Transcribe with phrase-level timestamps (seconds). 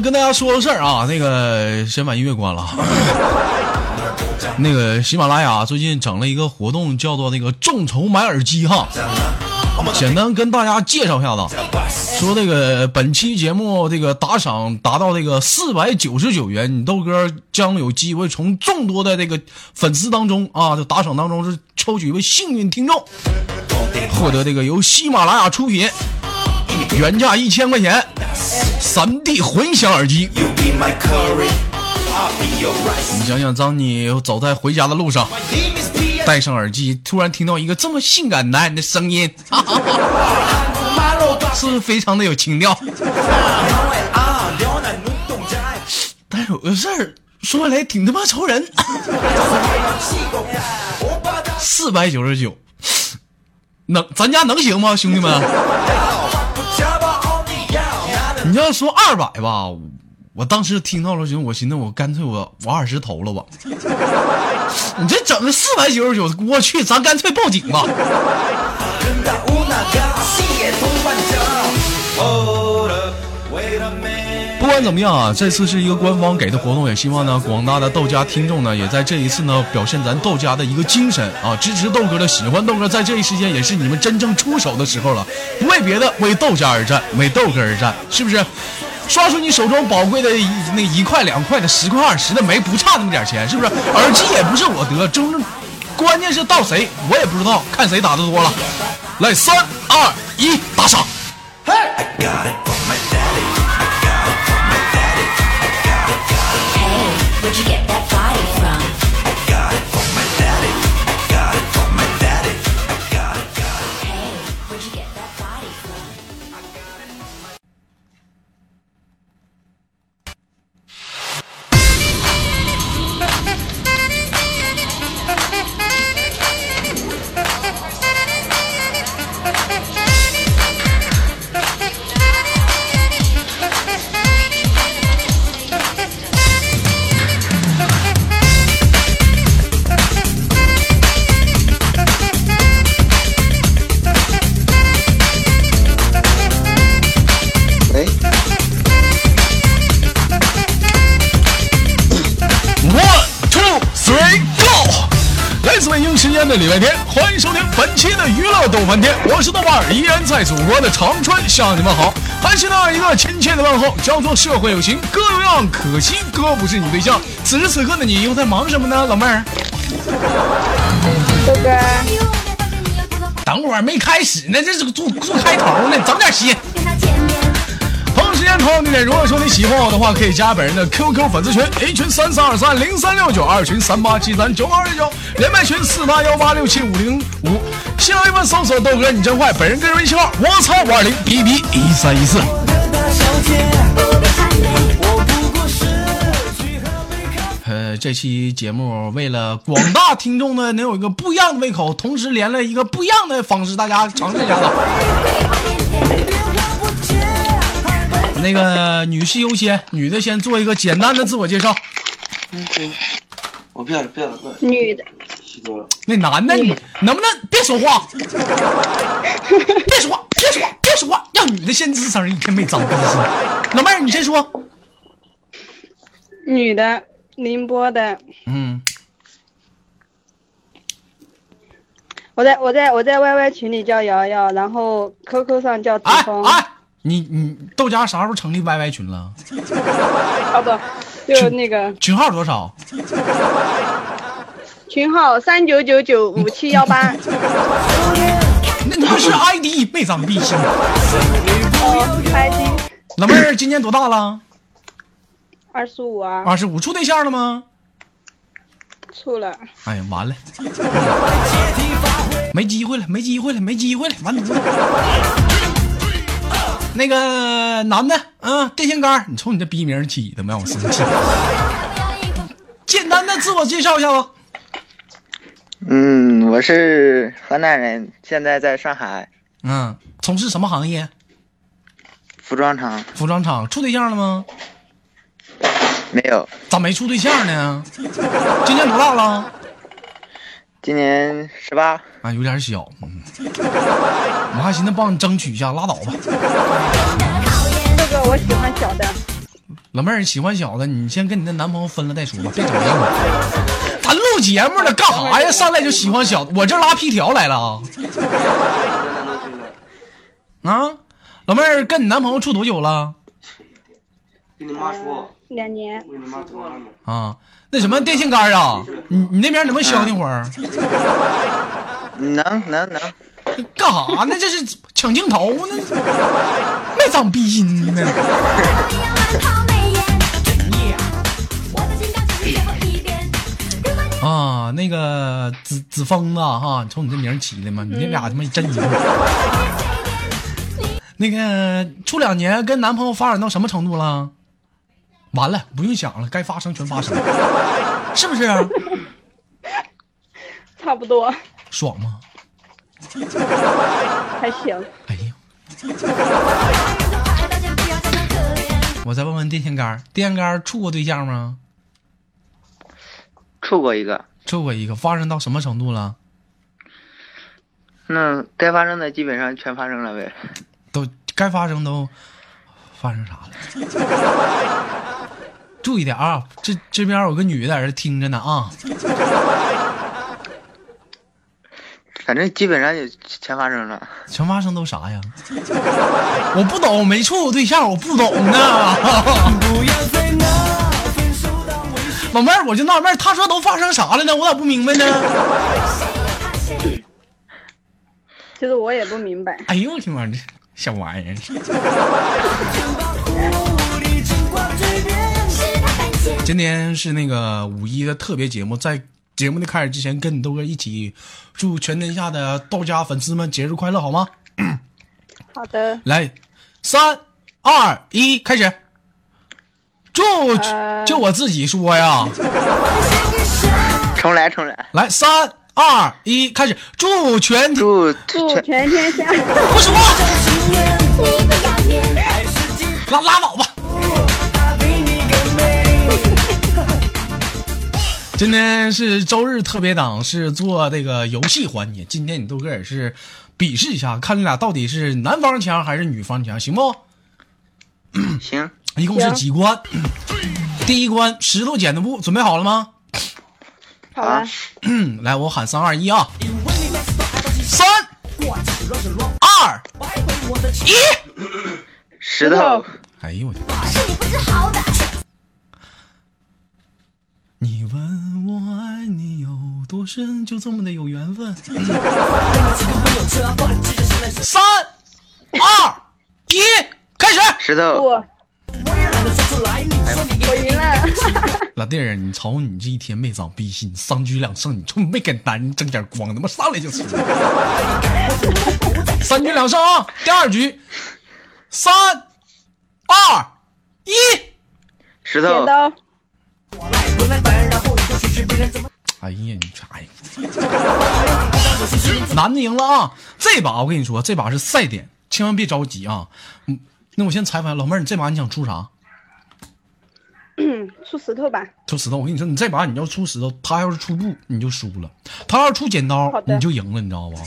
[0.00, 2.66] 跟大家说个事儿啊，那个先把音乐关了。
[4.58, 8.88] 那个喜马拉雅最近整了一个活动，叫做那个众筹买耳机哈。
[9.94, 11.46] 简单跟大家介绍一下子，
[12.18, 19.40] 说这个本期节目这个打赏达到这个四百九十九元，你豆哥将有机会从众多的这个
[19.74, 23.02] 粉丝当中啊，这打赏当中是抽取一位幸运听众，
[24.10, 25.88] 获得这个由喜马拉雅出品，
[26.98, 28.04] 原价一千块钱，
[28.80, 30.28] 三 D 混响耳机。
[33.18, 35.28] 你想想，当你走在回家的路上。
[36.26, 39.34] 戴上耳机，突然听到一个这么性感男人的声音，
[41.54, 42.78] 是 不是非常的有情调？
[46.28, 48.70] 但是有个事儿说来挺他妈愁人，
[51.58, 52.56] 四百九十九，
[53.86, 55.40] 能咱家能行吗，兄弟们？
[58.50, 59.68] 你要说二百吧，
[60.32, 63.44] 我当时听到了，行，我寻思我干脆我我二十投了吧。
[64.98, 67.84] 你这整的四百九十九，我去，咱干脆报警吧。
[74.60, 85.26] 不管怎么样啊，这次是一个官方给的活动，也希望呢广大的豆家听众呢，也在这一次呢表现咱豆家的一个精神啊，支持豆哥的，喜欢豆哥，在这一时间也是你们真正出手的时候了，
[85.58, 88.44] 不为别的，为豆家而战，为豆哥而战，是不是？
[89.08, 90.28] 刷出你手中宝贵的
[90.74, 93.72] 那一块两块的十块二十的没不差那么点钱，是不是？
[93.94, 95.42] 耳机也不是我得，真正
[95.96, 98.52] 关键是到谁我也不知道，看谁打的多了。
[99.20, 99.56] 来，三
[99.88, 101.04] 二一，打赏！
[101.64, 101.72] 嘿
[108.10, 108.59] body.
[156.56, 162.12] 礼拜天，欢迎收听本期的娱乐逗翻天，我是豆瓣儿，依然在祖国的长春向你们好，
[162.42, 167.20] 还是那一个亲切的问候，叫做社会有情哥有样，可惜哥不是你对象。
[167.44, 169.44] 此时此刻的你又在忙什么呢，老妹儿？
[171.46, 171.70] 豆哥，
[173.44, 176.54] 等会儿没开始呢，这是做做开头呢，整点心。
[178.70, 187.60] 好，你如果说你喜欢我的话，可以加本人的 QQ 粉丝群，A 群三三二三零三六九，二群三八七三九二九，连麦群四八幺八六七五零五。
[187.98, 192.38] 新浪微博搜索豆哥你真坏，本人个人微信号我操五二零 B B 一三一四。
[197.66, 204.66] 呃，这期节目为了广大听众呢，能有一个不一样的胃口，同时连了一个不一样的方式，大家尝试一下子。
[208.42, 211.74] 那个女士优先，女的先做一个简单的自我介绍。
[212.52, 212.66] 嗯，
[213.72, 214.58] 我不要了，不要了，不要了。
[214.60, 215.04] 女的。
[216.06, 218.08] 那男的，你能不能别说话？
[218.12, 218.40] 别说
[220.10, 223.18] 话，别说话，别说话，让女的先吱声，一天没长鼻子。
[223.74, 224.50] 老妹儿，你先说。
[226.46, 227.02] 女的，
[227.36, 228.18] 宁波的。
[228.46, 228.80] 嗯。
[232.34, 236.42] 我在我在我在 YY 群里叫瑶瑶，然后 QQ 上叫子枫。
[237.02, 239.32] 你你豆家啥时候成立 YY 群了？
[240.52, 240.70] 啊不，
[241.32, 242.74] 就那个群号多少？
[244.88, 247.12] 群号三九九九五七幺八。
[248.86, 250.56] 那那是 ID，没长鼻心。
[252.34, 252.80] ID。
[253.16, 254.40] 老妹儿今年多大了？
[255.72, 256.42] 二十五啊。
[256.44, 257.62] 二十五，处对象了吗？
[259.14, 259.54] 处了。
[259.84, 260.34] 哎呀，完了，
[262.52, 264.52] 没机会了，没机会了，没机会了，完犊子。
[266.94, 271.02] 那个男的，嗯，电线杆，你瞅你这逼名起的，没让我生气。
[272.84, 274.30] 简单的自我介绍一下吧。
[275.88, 279.28] 嗯，我是河南人，现在在上海。
[279.62, 281.08] 嗯，从事什么行业？
[282.42, 283.02] 服装厂。
[283.14, 284.44] 服装厂，处对象了吗？
[286.12, 286.48] 没有。
[286.68, 287.82] 咋没处对象呢？
[288.66, 289.52] 今年多大了？
[290.82, 292.00] 今年十八。
[292.22, 292.88] 啊，有点小。
[293.02, 293.22] 嗯，
[294.52, 296.12] 我还还寻思帮你争取一下，拉倒吧。
[297.96, 299.04] 这个我喜欢小的。
[299.92, 303.98] 老妹儿喜欢小的，你先跟你的男朋友分了再说吧，别整这个。
[304.00, 305.50] 咱录节目呢，干啥呀？
[305.50, 307.82] 上来就喜欢小的，我这拉皮条来了啊！
[310.62, 310.90] 啊，
[311.46, 313.14] 老妹儿跟你男朋友处多久了？
[314.58, 316.02] 跟你妈说，两年。
[317.04, 317.36] 啊，
[317.70, 318.82] 那什么电线杆啊？
[319.08, 320.48] 你你那边能不能消停会儿？
[322.18, 323.00] 能能能，
[323.74, 324.36] 干啥呢？
[324.38, 325.74] 这是抢镜头呢？
[326.96, 328.06] 没长逼心呢。
[334.22, 338.84] 啊，那个子子疯子哈，瞅你这名起的嘛，你那俩他妈真一对。
[341.16, 344.28] 那个处两年，跟男朋友发展到什么程度了？
[345.32, 348.46] 完了，不用想了，该发生全发生了， 是不是？
[350.78, 351.32] 差不多，
[351.70, 352.20] 爽吗？
[354.40, 354.82] 还行。
[355.06, 355.32] 哎呀，
[359.04, 361.58] 我再问问电线杆儿，电线杆儿处过对象吗？
[363.60, 366.16] 处过一个，处过一个，发生到什么程度了？
[368.06, 370.32] 那该发生的基本上全发生了呗。
[370.90, 371.06] 都
[371.36, 372.08] 该发生都
[373.00, 373.50] 发生啥了？
[375.82, 376.42] 注意点啊！
[376.62, 378.70] 这这边有个女的在这听着呢啊！
[382.26, 384.08] 反正基本上就全发生了。
[384.28, 385.18] 全发生都啥呀？
[386.54, 388.52] 我不懂，没处过对象，我不懂呢。
[392.32, 394.36] 老妹儿，我就纳闷儿，他说都发生啥了呢？
[394.36, 395.04] 我咋不明白呢？
[398.58, 399.58] 其实我也不明白。
[399.66, 400.34] 哎呦我的妈，这
[400.76, 401.34] 小玩意儿！
[406.44, 409.00] 今天是那个五一的特别节目，在
[409.36, 411.14] 节目的开始之前，跟你豆哥一起
[411.54, 414.26] 祝全天下的道家粉丝们节日快乐，好吗？
[415.54, 416.32] 好的，来，
[416.82, 417.20] 三
[417.62, 418.72] 二一，开始。
[420.12, 422.28] 祝呃就我自己说呀，
[424.16, 426.76] 重来重来，来，三二一，开始。
[426.96, 430.02] 祝全体祝祝全全天下不说话，
[433.12, 433.64] 拉拉倒吧。
[438.40, 442.06] 今天是周日特别档，是做这个游戏环节。
[442.08, 443.14] 今天你豆哥也是
[443.58, 446.96] 比试一下，看你俩到底是男方强还是女方强，行不？
[448.40, 449.82] 行， 一共是几关？
[450.86, 452.88] 第一关石头剪子布，准备好了吗？
[454.14, 454.42] 好了，
[454.80, 456.26] 嗯， 来，我喊三二一啊！
[457.62, 457.86] 三
[459.50, 459.82] 二
[460.86, 460.94] 一！
[462.18, 462.82] 石头，
[463.20, 463.74] 哎呦我的妈！
[467.62, 469.50] 你问我爱你有
[469.86, 471.54] 多深，就这么的有缘分。
[474.42, 474.62] 三
[475.52, 475.94] 二
[476.48, 476.56] 一，
[477.18, 477.38] 开始！
[477.58, 478.24] 石头，我
[478.72, 481.04] 我赢了。
[481.76, 487.04] 老弟儿，你瞅你这一天没长逼心，三局两胜，你就没给男人争点光，他妈上来就输。
[489.20, 490.06] 三局两胜啊！
[490.24, 490.80] 第二局，
[491.68, 491.92] 三
[493.06, 493.46] 二
[494.04, 494.12] 一，
[495.24, 495.92] 石头，剪刀，
[499.20, 500.06] 哎呀，你啥呀？
[502.34, 503.12] 男的赢了啊！
[503.38, 506.28] 这把我跟你说，这把是赛点，千万别着急啊。
[506.66, 506.78] 嗯，
[507.16, 508.88] 那我先采访老妹儿，你这把你想出啥？
[511.08, 511.62] 出石头吧。
[511.86, 515.10] 出石头，我跟你说，你这把你要出石头，他要是出布，你就输了；
[515.48, 517.38] 他要是出剪刀你就赢了，你知道吧？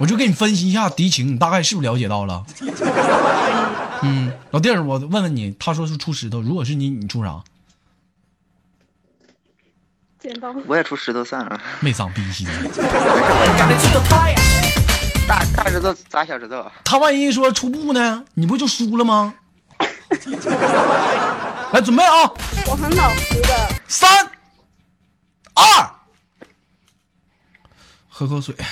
[0.00, 2.44] 我就给你分析一下敌情，你大概是不是了解到了？
[4.02, 7.42] 嗯，老弟儿，我问问你，他说是出石头，如果是你，你出啥？
[10.20, 11.60] 剪刀，我也出石头算了。
[11.80, 12.48] 没长逼心。
[15.28, 19.34] 大大石头砸小石头，他万一说出布呢，你不就输了吗？
[21.72, 22.32] 来，准备啊！
[22.66, 23.68] 我很老实的。
[23.86, 24.10] 三
[25.54, 25.90] 二，
[28.08, 28.56] 喝口水。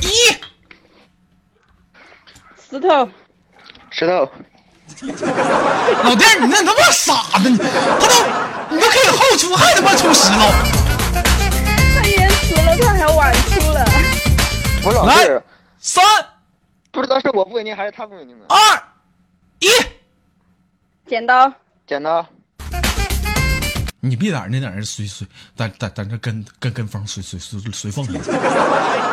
[0.00, 0.08] 一，
[2.68, 3.08] 石头，
[3.90, 4.28] 石头，
[5.02, 7.64] 老弟儿，你那他妈傻子，你他
[8.06, 8.14] 都
[8.70, 10.38] 你都可以后出，还他妈出石头。
[11.94, 13.84] 他延迟了，他还晚出了。
[14.84, 15.42] 我老来是
[15.80, 16.04] 三
[16.92, 18.44] 不知道是我不稳定还是他不稳定呢。
[18.48, 18.82] 二
[19.58, 19.68] 一，
[21.08, 21.52] 剪刀，
[21.86, 22.24] 剪刀，
[24.00, 28.06] 你别在那在那随随在在在那跟跟跟风随随随随风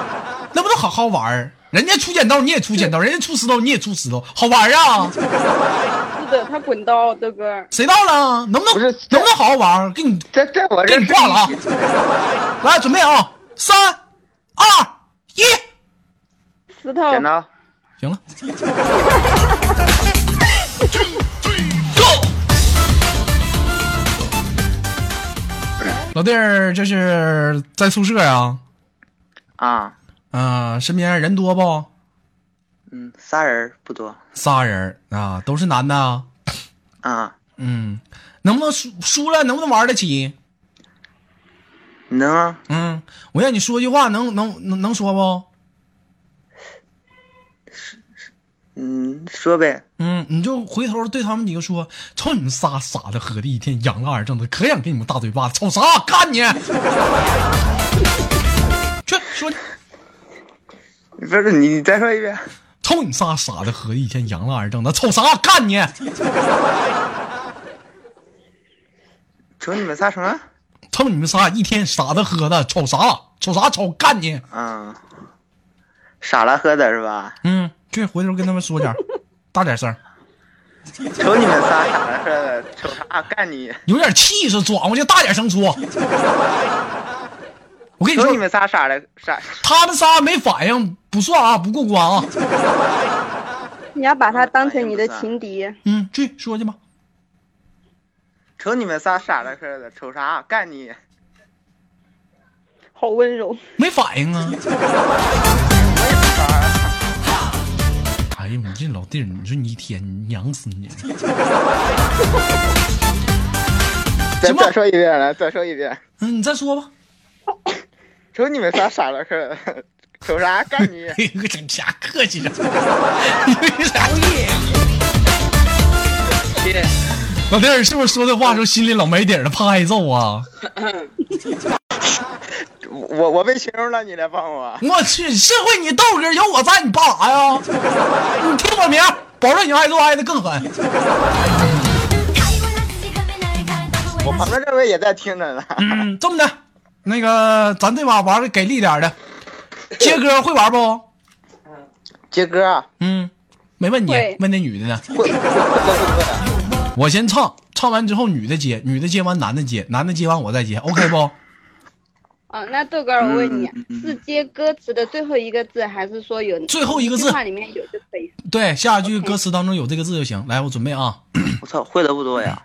[0.79, 1.51] 好好玩儿？
[1.71, 5.12] 人家出剪刀你也出剪刀，人家出石头你也出石头，好玩儿啊？
[5.13, 5.19] 是
[6.31, 7.63] 的，他滚刀，豆哥。
[7.69, 8.45] 谁到了？
[8.48, 9.93] 能不能不是能不能好好玩？
[9.93, 11.50] 给你在在我这给你挂了啊！
[12.63, 13.31] 来，准备啊！
[13.55, 13.75] 三、
[14.55, 14.65] 二、
[15.36, 15.43] 一，
[16.81, 17.43] 石头，剪刀，
[18.00, 18.17] 行了。
[21.95, 22.03] Go！
[26.15, 28.57] 老弟儿，这是在宿舍呀？
[29.57, 29.93] 啊，
[30.31, 31.86] 啊、身边人多不？
[32.91, 36.24] 嗯，仨人不多仨人啊，都是男的啊。
[37.01, 38.00] 啊，嗯，
[38.41, 39.43] 能不能输输了？
[39.43, 40.33] 能不能玩得起？
[42.09, 42.59] 能啊？
[42.69, 45.43] 嗯，我让你说句话，能能能能说不？
[48.75, 49.83] 嗯，说呗。
[49.98, 55.81] 嗯，你就回头对他们几个说：“瞅你们仨傻的喝的，一天养了二正的，可想给你们大嘴巴子，瞅啥？
[56.07, 56.39] 干你！
[59.05, 59.57] 去 说去，
[61.19, 62.38] 不是你，你再说一遍。
[62.81, 65.35] 瞅你们仨傻的喝的，一天养了二正的，瞅啥？
[65.35, 65.79] 干你！
[69.59, 70.39] 瞅你们仨什么？
[70.91, 72.97] 瞅你们仨一天傻的喝的，瞅啥？
[73.39, 73.69] 瞅啥？
[73.69, 74.41] 瞅干你！
[74.51, 74.95] 嗯，
[76.21, 77.35] 傻了喝的是吧？
[77.43, 78.95] 嗯，去回头跟他们说点儿，
[79.51, 79.93] 大点声，
[80.93, 83.21] 瞅你们仨傻了喝的，瞅啥？
[83.23, 83.71] 干你！
[83.85, 85.77] 有点气势，转过去大点声说。
[87.99, 92.23] 我跟你说你，们仨傻了傻，他们仨没反应，不算啊，不过关啊。
[93.93, 95.69] 你要把他当成你的情敌。
[95.83, 96.73] 嗯，去说去吧。
[98.57, 100.41] 瞅你们仨傻了似的，瞅啥？
[100.47, 100.91] 干你！
[102.93, 104.49] 好温柔，没反应啊！
[107.25, 107.51] 傻
[108.37, 110.87] 哎呀，你这老弟儿，你说你一天你娘死你！
[114.41, 115.97] 再再说一遍来，再说一遍。
[116.21, 116.89] 嗯，你再说吧。
[118.39, 119.58] 瞅你们仨傻了喝的，
[120.25, 120.63] 瞅啥？
[120.72, 121.10] 干你！
[121.12, 122.50] 哎呀， 整啥客气着。
[123.77, 124.08] 为啥
[127.51, 130.41] 老弟儿是不是说这话时候心里老没底儿了，怕挨揍啊？
[132.89, 134.74] 我我被形容了，你来帮我。
[134.84, 137.60] 我去，社会你豆哥有我在，你怕啥呀？
[137.60, 139.01] 你听我名，
[139.38, 140.63] 保证你挨揍挨的更狠。
[144.25, 145.62] 我旁边这位也在听着呢。
[145.77, 146.50] 嗯，这么的，
[147.09, 149.11] 那个咱这把玩的给力点的，
[149.99, 151.01] 接歌会玩不？
[152.29, 153.29] 接歌啊，嗯，
[153.79, 155.01] 没问你，问那女的呢。
[156.95, 161.17] 我先唱，唱完之后女的接，女的接完男的接，男的接完我再接，OK 不？
[162.49, 168.31] 哦，那豆哥，我问你嗯嗯，是接歌词的最后一个字，还是说有最后一个字话里面有就可以？
[168.51, 170.45] 对，下一句歌词当中有这个字就行。
[170.47, 171.17] 来，我准备啊。
[171.61, 172.61] 我操，会的不多呀。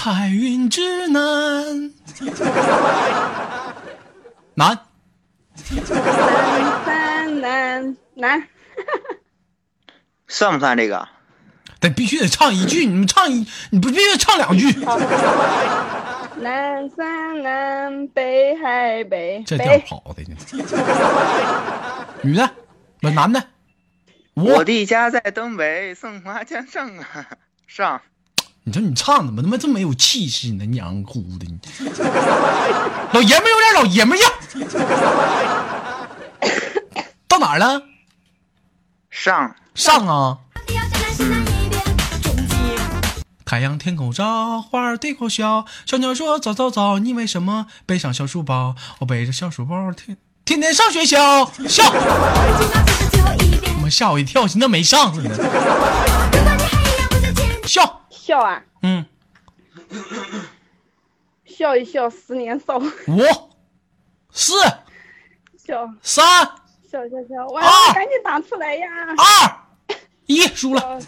[0.00, 1.92] 彩云之南，
[4.54, 4.78] 南
[5.56, 5.84] 三
[6.84, 8.48] 三南南，
[10.28, 11.08] 算不算这个？
[11.80, 14.70] 得必须得唱一句，你们唱一，你不必须唱两句。
[16.36, 20.36] 南山南北海北这调北，跑的呢。
[22.22, 22.48] 女的，
[23.00, 23.42] 不男的，
[24.34, 27.26] 我我，的家在东北，松花江上啊
[27.66, 28.00] 上。
[28.68, 30.66] 你说你唱怎么他妈这么没有气势呢？
[30.66, 31.58] 娘哭的你，
[33.14, 34.30] 老爷们有点老爷们样。
[37.26, 37.82] 到哪儿了？
[39.10, 40.36] 上上啊！
[43.46, 48.76] 太阳天空照，花儿对口笑，小鸟说早早早，你为什么背上小书包？
[48.98, 55.30] 我背着小书包，天天天上学校，笑， 他妈吓我一跳，寻思没上似的，
[57.66, 59.06] 笑，笑啊嗯，
[61.48, 63.22] 笑一笑，十年少，五、
[64.30, 64.52] 四、
[65.56, 66.26] 笑三、
[66.92, 68.86] 笑笑笑，哇啊，赶紧打出来呀！
[69.16, 70.82] 二、一，输了。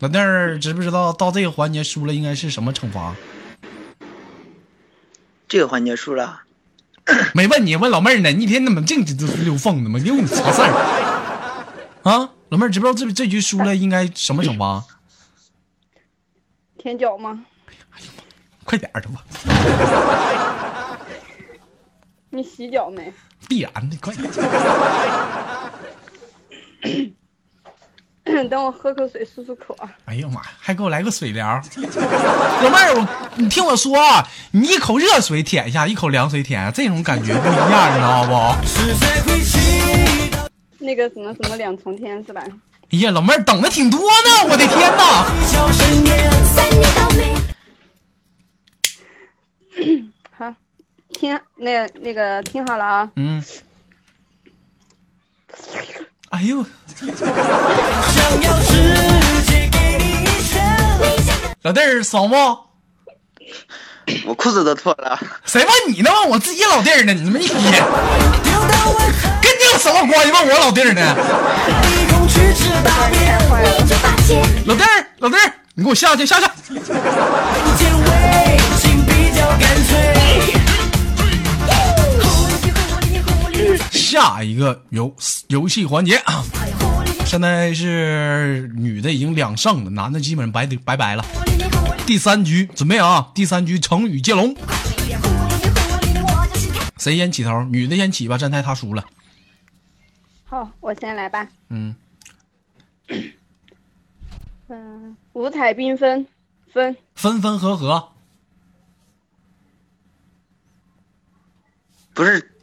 [0.00, 3.14] 老弟儿，知不知道到这个环节输了应该是什么惩罚？
[5.46, 6.40] 这个环节输了，
[7.34, 8.32] 没问你，问老妹儿呢。
[8.32, 9.14] 你一天怎么净这
[9.44, 10.00] 溜缝的吗？
[10.00, 11.15] 有你啥事儿？
[12.06, 14.84] 啊，老妹儿，知不知道这这局输了应该什么惩罚？
[16.78, 17.44] 舔脚吗？
[17.66, 17.98] 哎呀妈
[18.64, 19.24] 快点儿的吧，
[22.30, 23.12] 你洗脚没？
[23.48, 24.30] 必然的，快点。
[28.50, 29.90] 等我喝口水漱漱口啊！
[30.04, 31.60] 哎呀妈呀，还给我来个水疗。
[31.76, 38.22] 老妹儿，我你听我说啊，你一口热水舔一下，一口凉水舔，这种感觉不一样，你知道
[40.30, 40.35] 不？
[40.86, 42.40] 那个什么什么两重天是吧？
[42.92, 45.26] 哎呀，老妹儿等的挺多呢，我的天哪！
[50.38, 50.54] 好，
[51.12, 53.10] 听那那个听好了啊！
[53.16, 53.42] 嗯，
[56.30, 56.64] 哎呦，
[61.62, 62.36] 老弟儿爽不？
[64.26, 65.18] 我裤子都脱了。
[65.44, 66.10] 谁问你呢？
[66.12, 67.12] 问我自己老弟儿呢？
[67.12, 67.84] 你们一天
[69.86, 70.32] 什么关系？
[70.32, 71.00] 问我老弟儿呢？
[74.64, 76.46] 老弟儿，老弟儿，你给我下去，下去。
[83.92, 85.14] 下一个游
[85.48, 86.42] 游戏环节啊，
[87.24, 91.24] 现在是女的已经两胜了，男的基本上白拜拜了。
[92.06, 94.52] 第三局准备啊，第三局成语接龙，
[96.98, 97.62] 谁先起头？
[97.64, 99.04] 女的先起吧，站台她输了。
[100.56, 101.46] 好，我先来吧。
[101.68, 101.94] 嗯，
[104.68, 106.26] 嗯，五彩缤纷，
[106.72, 108.12] 分分分合合，
[112.14, 112.56] 不是，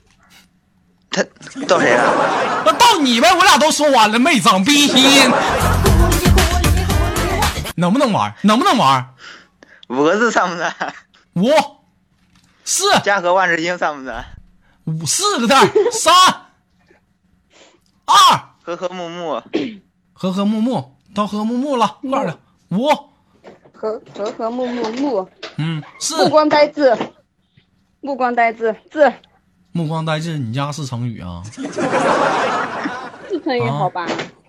[1.11, 1.21] 他
[1.67, 2.63] 到谁了？
[2.65, 5.29] 那到你呗，我俩都说完了，没长逼心。
[7.75, 8.33] 能不能玩？
[8.41, 9.13] 能不能玩？
[9.89, 10.75] 五个字算不算？
[11.33, 11.47] 五、
[12.65, 14.25] 四、家和万事兴算不算？
[14.85, 15.53] 五四个字，
[15.91, 16.11] 三、
[18.13, 19.41] 二，和和睦睦，
[20.13, 22.37] 和和睦睦，到和和睦睦了，快点，
[22.69, 22.87] 五，
[23.73, 25.27] 和和和睦睦睦，
[25.57, 26.23] 嗯，四。
[26.23, 26.95] 目，光呆滞，
[28.01, 29.11] 目光呆滞，滞
[29.71, 31.41] 目光呆滞，你家是成语啊？
[33.29, 34.05] 是成语好吧？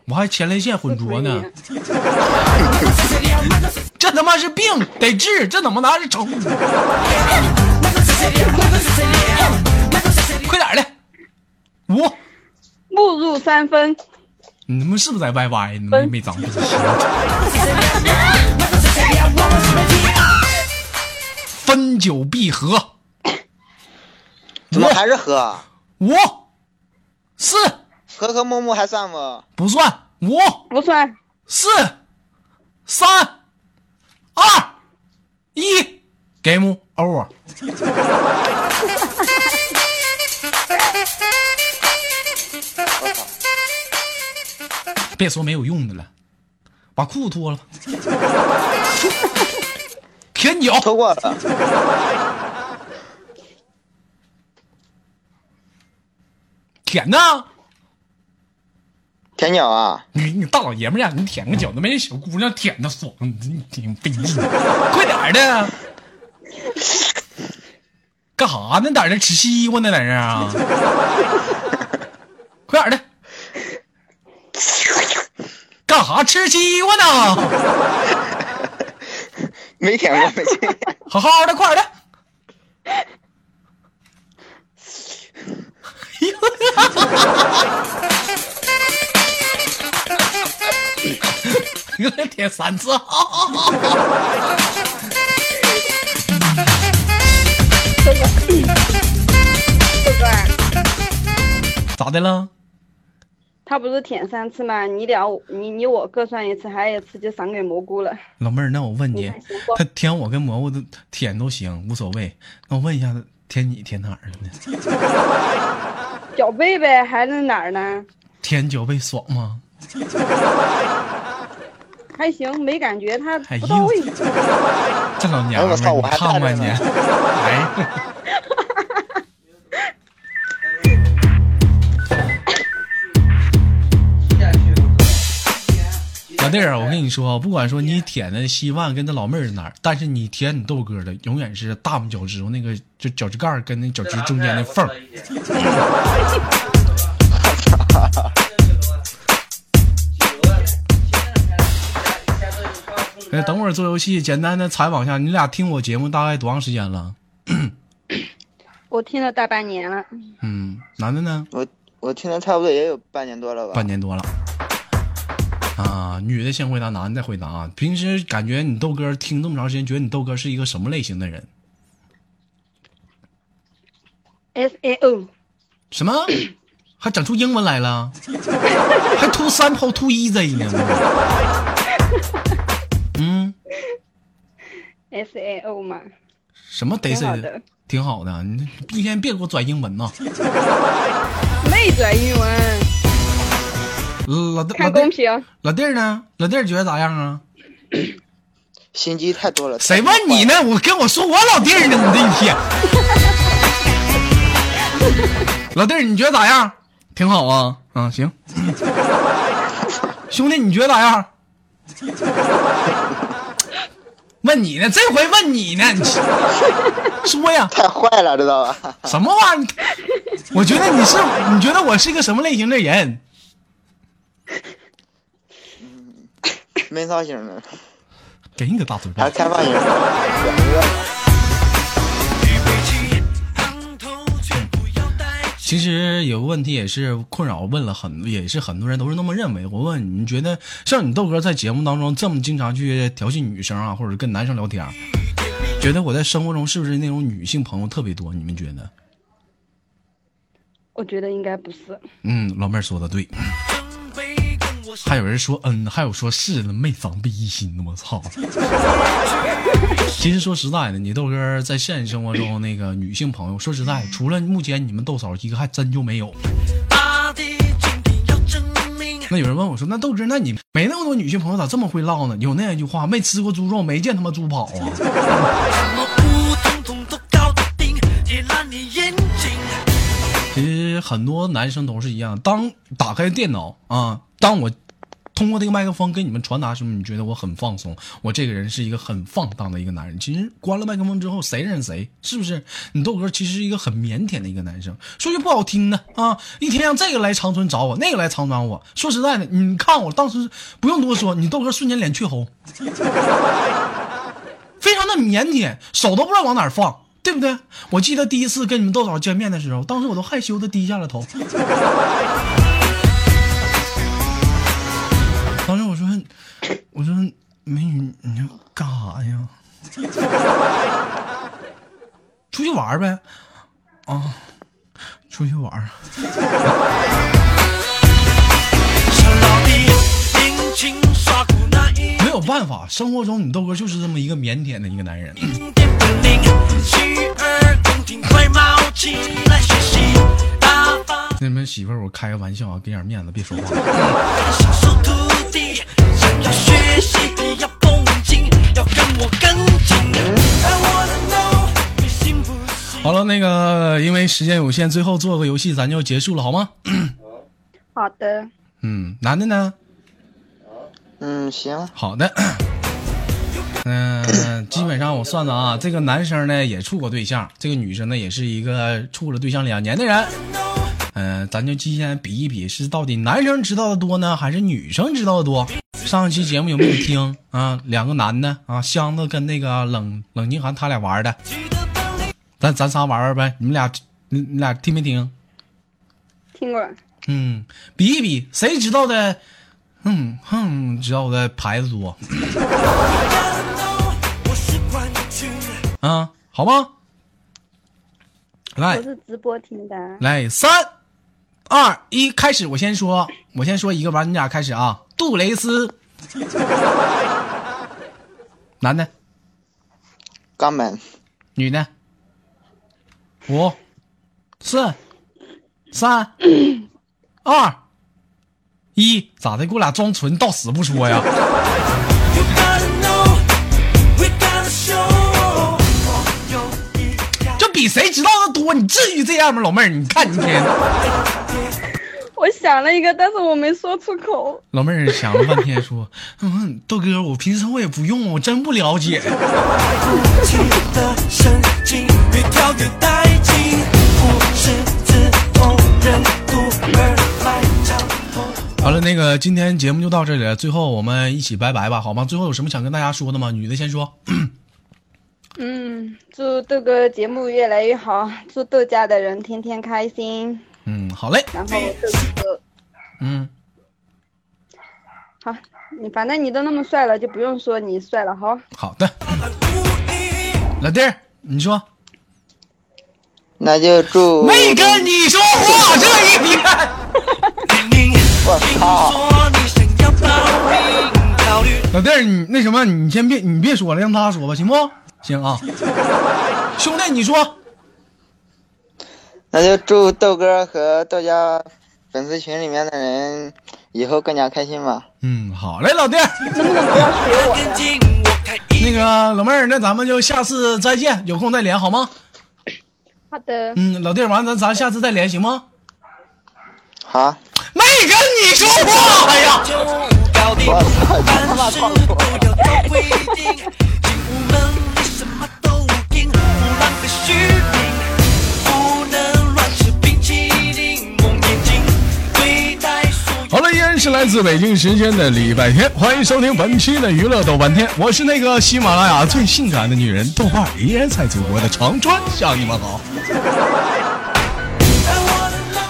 [0.07, 1.43] 我还前列腺浑浊呢，
[3.99, 4.67] 这他妈是病，
[5.01, 6.35] 得治，这怎么拿是成语？
[10.47, 10.85] 快点儿的，
[11.89, 12.07] 五，
[12.95, 13.97] 目入三分，
[14.67, 15.81] 你们是不是在 YY？
[15.81, 16.35] 你们没长。
[21.65, 22.93] 分久必合，
[24.71, 25.59] 怎么还是合？
[25.99, 26.15] 五、
[27.37, 27.57] 四
[28.17, 29.45] 和和睦睦还算不？
[29.57, 30.39] 不算，五、
[30.71, 31.17] 不算，
[31.47, 31.69] 四、
[32.87, 33.09] 三、
[34.35, 34.45] 二、
[35.55, 36.01] 一
[36.43, 37.27] ，game over。
[45.17, 46.11] 别说没有用的了，
[46.95, 47.59] 把裤子脱了，
[50.33, 51.37] 舔脚，脱过了。
[56.85, 57.19] 舔呢？
[59.37, 60.07] 舔脚啊！
[60.15, 64.23] 你你大老爷们儿呀，你舔个脚都没人小姑娘舔的爽，你挺费劲，
[64.93, 65.69] 快点儿的！
[68.37, 68.91] 干啥呢？
[68.95, 69.91] 在这吃西瓜呢？
[69.91, 70.49] 在这儿啊？
[72.67, 73.01] 快点的！
[75.87, 77.37] 干啥吃西瓜呢？
[79.79, 80.43] 没舔过，没。
[81.09, 81.91] 好好的，快点儿的！
[91.99, 92.89] 又舔三次，
[98.05, 98.21] 这个
[100.27, 100.29] 儿
[101.97, 102.49] 咋的了？
[103.67, 104.85] 他不是舔三次吗？
[104.85, 108.13] 你俩你你我各算一次，还有一次就赏给蘑菇了。
[108.39, 109.33] 老妹儿，那我问你
[109.77, 112.31] 他舔我跟蘑菇都舔都行，无所谓。
[112.69, 113.15] 那我问一下，
[113.49, 114.51] 舔你舔哪儿了呢？
[116.37, 118.05] 脚背呗，还是哪儿呢？
[118.43, 119.59] 舔脚背爽吗？
[122.19, 124.01] 还行，没感觉，他哎呦不到位。
[125.19, 128.14] 这老娘们儿，你哎我操我还看看你，哎。
[136.55, 144.95] 弟儿，我跟你说，不管说你舔的稀饭跟那老妹儿哪儿，但是你舔你豆哥的，永远是大拇脚趾头那个就脚趾盖跟那脚趾中间的缝儿。
[153.33, 157.17] 哎，等会儿做游戏，简单的采访一下，你俩听我节目大概多长时间了？
[158.89, 160.05] 我听了大半年了，
[160.43, 161.45] 嗯，男的呢？
[161.51, 161.67] 我
[161.99, 163.75] 我听了差不多也有半年多了吧。
[163.75, 164.23] 半年多了。
[165.77, 167.71] 啊，女的先回答，男的再回答啊。
[167.75, 171.47] 平时感觉你豆哥听这么长时间，觉得你豆哥是一个什么类型的人
[174.53, 175.29] ？S A O
[175.91, 176.13] 什么？
[176.97, 178.13] 还整出英文来了？
[179.19, 180.71] 还 too simple too easy 呢？
[183.19, 183.53] 嗯
[185.11, 186.01] ，S A O 嘛，
[186.71, 188.43] 什么得挺好 say 的，挺好的。
[188.45, 190.11] 你一天别给我转英文呐。
[191.71, 192.81] 没转英文，
[194.27, 195.27] 老弟，老看公弟，
[195.63, 196.23] 老弟儿呢？
[196.39, 197.41] 老弟儿觉得咋样啊？
[198.93, 199.79] 心机太多了。
[199.79, 200.63] 谁问你呢？
[200.63, 202.57] 我跟我说我老弟儿呢，你这一天。
[205.75, 206.71] 老弟儿，你觉得咋样？
[207.15, 207.77] 挺好啊。
[207.95, 208.33] 嗯，行。
[210.31, 211.25] 兄弟，你觉得咋样？
[214.43, 216.03] 问你呢，这回问你呢，你
[217.29, 218.77] 说呀，太坏了，知道吧？
[219.05, 219.69] 什么玩意儿？
[220.55, 221.19] 我觉得你是，
[221.53, 223.21] 你觉得我是一个什么类型的人？
[226.91, 227.63] 闷骚型的，
[228.57, 229.31] 给你个大嘴巴还！
[229.31, 229.81] 开放型的？
[235.59, 239.67] 其实有个问题也是困扰问了很，也是很多人都是那么认为。
[239.67, 244.87] 我问你，你觉得像你豆哥在节目当中这么经常去调戏女生啊，或者跟男生聊天，
[245.81, 248.33] 觉得我在生活中是不是那种女性朋友特别多？
[248.33, 248.89] 你们觉得？
[250.93, 251.99] 我觉得应该不是。
[252.23, 253.27] 嗯，老妹儿说的对。
[255.05, 258.23] 还有人说嗯，还有说是的，没防备一心呢，我操！
[260.09, 266.33] 其实说实在的，你豆哥在现实生活中那个女性朋友，说实在，除了目前你们豆嫂一个，还真就没有。
[269.31, 274.73] 那有人问我说：“那豆哥，那你没那么多女性朋友，咋这么会唠呢？”有那样一句话：“没吃过猪肉，没见他妈猪跑啊。”
[280.55, 284.71] 其实很多男生都是一样，当打开电脑啊，当我
[285.35, 290.19] 通过这个麦克风跟你们传达什么，你觉得我很放松，我这个人是一个很放荡的一个男人。
[290.21, 292.65] 其实关了麦克风之后，谁认谁，是不是？
[292.93, 298.83] 你豆哥其实是一个很腼腆的一个男生，说句不好听的啊，一天让这个来长春找我，那个来长春找我。
[298.95, 302.47] 说实在的，你看我当时不用多说，你豆哥瞬间脸却红，
[304.79, 307.01] 非常的腼腆，手都不知道往哪放。
[307.25, 307.57] 对不对？
[307.89, 311.25] 我记得第一次跟你们豆嫂见面的时候，当时我都害羞的低下了头。
[316.91, 317.15] 我说
[317.65, 319.49] 美女，你要干啥呀？
[322.53, 323.19] 出去玩呗。
[324.07, 324.35] 啊，
[325.29, 325.71] 出去玩。
[332.21, 335.33] 没有办法，生活中你豆哥就是这么一个腼腆的一个男人。
[341.41, 343.65] 那你们媳妇儿，我开个玩笑啊，给点面子，别说话。
[353.03, 356.71] 好了，那个因为时间有限，最后做个游戏，咱就结束了，好吗？
[357.93, 358.49] 好的，
[358.81, 359.75] 嗯，男的呢？
[361.21, 362.33] 嗯，行，好的。
[363.85, 370.25] 嗯、 基本上我算算啊，这个男生呢也处过对象，这个女生呢也是一个处了对象两年的人。
[371.13, 375.67] 嗯、咱就今天比一比，是到底男生知道的多呢，还是女生知道的多？
[376.15, 377.81] 上一期节目有没有听啊？
[377.87, 381.35] 两个男的啊，箱子跟那个冷冷静涵他俩玩的，
[382.61, 383.91] 咱咱仨玩玩呗，你们俩
[384.29, 385.29] 你你俩听没听？
[386.57, 386.89] 听过。
[387.27, 387.65] 嗯，
[387.97, 389.41] 比一比，谁知道的？
[390.05, 392.17] 嗯哼，知道的牌子多
[395.99, 396.91] 啊，好吗？
[398.77, 399.97] 来我是直播听的。
[400.21, 400.71] 来，三
[401.69, 402.69] 二一，开始！
[402.69, 405.01] 我先说，我先说一个，完你俩开始啊。
[405.17, 405.95] 杜蕾斯，
[408.81, 409.09] 男的，
[410.59, 410.99] 肛门，
[411.55, 411.87] 女的，
[413.49, 413.73] 五、
[414.61, 414.93] 四、
[415.93, 416.33] 三、
[417.43, 417.75] 二、
[418.95, 419.67] 一，咋的？
[419.67, 421.23] 给我俩装纯，到死不说呀？
[427.59, 428.75] 这比谁知道的多？
[428.75, 429.89] 你至于这样吗，老妹儿？
[429.89, 430.63] 你看你一天，
[432.45, 434.63] 我想了一个，但是我没说出口。
[434.73, 436.07] 老妹儿想了半天说
[436.43, 439.19] ：“嗯，豆哥，我平时我也不用，我真不了解。
[448.83, 452.27] ”好了，那个今天节目就到这里了，最后我们一起拜拜吧，好吗？
[452.27, 453.51] 最后有什么想跟大家说的吗？
[453.53, 454.13] 女的先说。
[455.57, 460.61] 嗯，祝豆哥节目越来越好，祝豆家的人天天开心。
[460.85, 461.45] 嗯，好嘞。
[461.53, 461.79] 然后
[463.21, 463.49] 嗯，
[465.43, 465.55] 好，
[466.01, 468.59] 你反正你都那么帅了，就不用说你帅了哈。
[468.77, 469.11] 好的。
[470.83, 471.81] 老弟儿，你说。
[473.57, 476.61] 那就祝没跟你说话这一天。
[478.47, 479.13] 我操！
[481.95, 484.75] 老弟儿，你那什么，你先别，你别说了，让他说吧，行不？
[485.23, 485.59] 行啊。
[486.77, 487.54] 兄弟，你说。
[489.57, 491.63] 那就祝豆哥和豆家
[492.13, 493.53] 粉丝群里面的人
[493.93, 495.07] 以后更加开心吧。
[495.23, 496.17] 嗯，好嘞，老弟。
[496.57, 497.55] 能不能不要学我？
[498.83, 502.11] 那个老妹儿，那咱们就下次再见，有空再连好吗？
[503.31, 505.67] 好的，嗯，老弟，完了咱咱下次再连行吗？
[507.07, 507.37] 好，
[507.75, 509.63] 没跟你说话哎呀。
[510.47, 510.67] 我操，你
[511.47, 511.71] 他妈
[523.99, 533.01] 是来自北京时间的礼拜天，欢迎收听本期的娱乐豆瓣天，我是那个喜马拉雅最性感的女人豆瓣，依然在祖国的长春向你们好。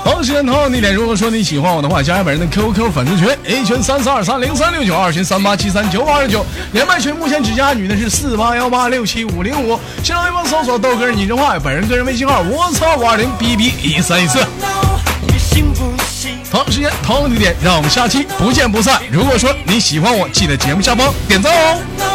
[0.04, 14.38] 同时间同样地点，如果说你喜欢我的话，加入本人的 QQ 粉丝群，A 群三四二三零三六九，二群三八七三九五二九，连麦群目前只加女的是四八幺八六七五零五，新浪微博搜索豆哥你真坏，本人个人微信号我操五二零 B B 一三一四。
[16.54, 19.02] 同时间同样地点，让我们下期不见不散。
[19.10, 22.13] 如果说你喜欢我，记得节目下方点赞哦。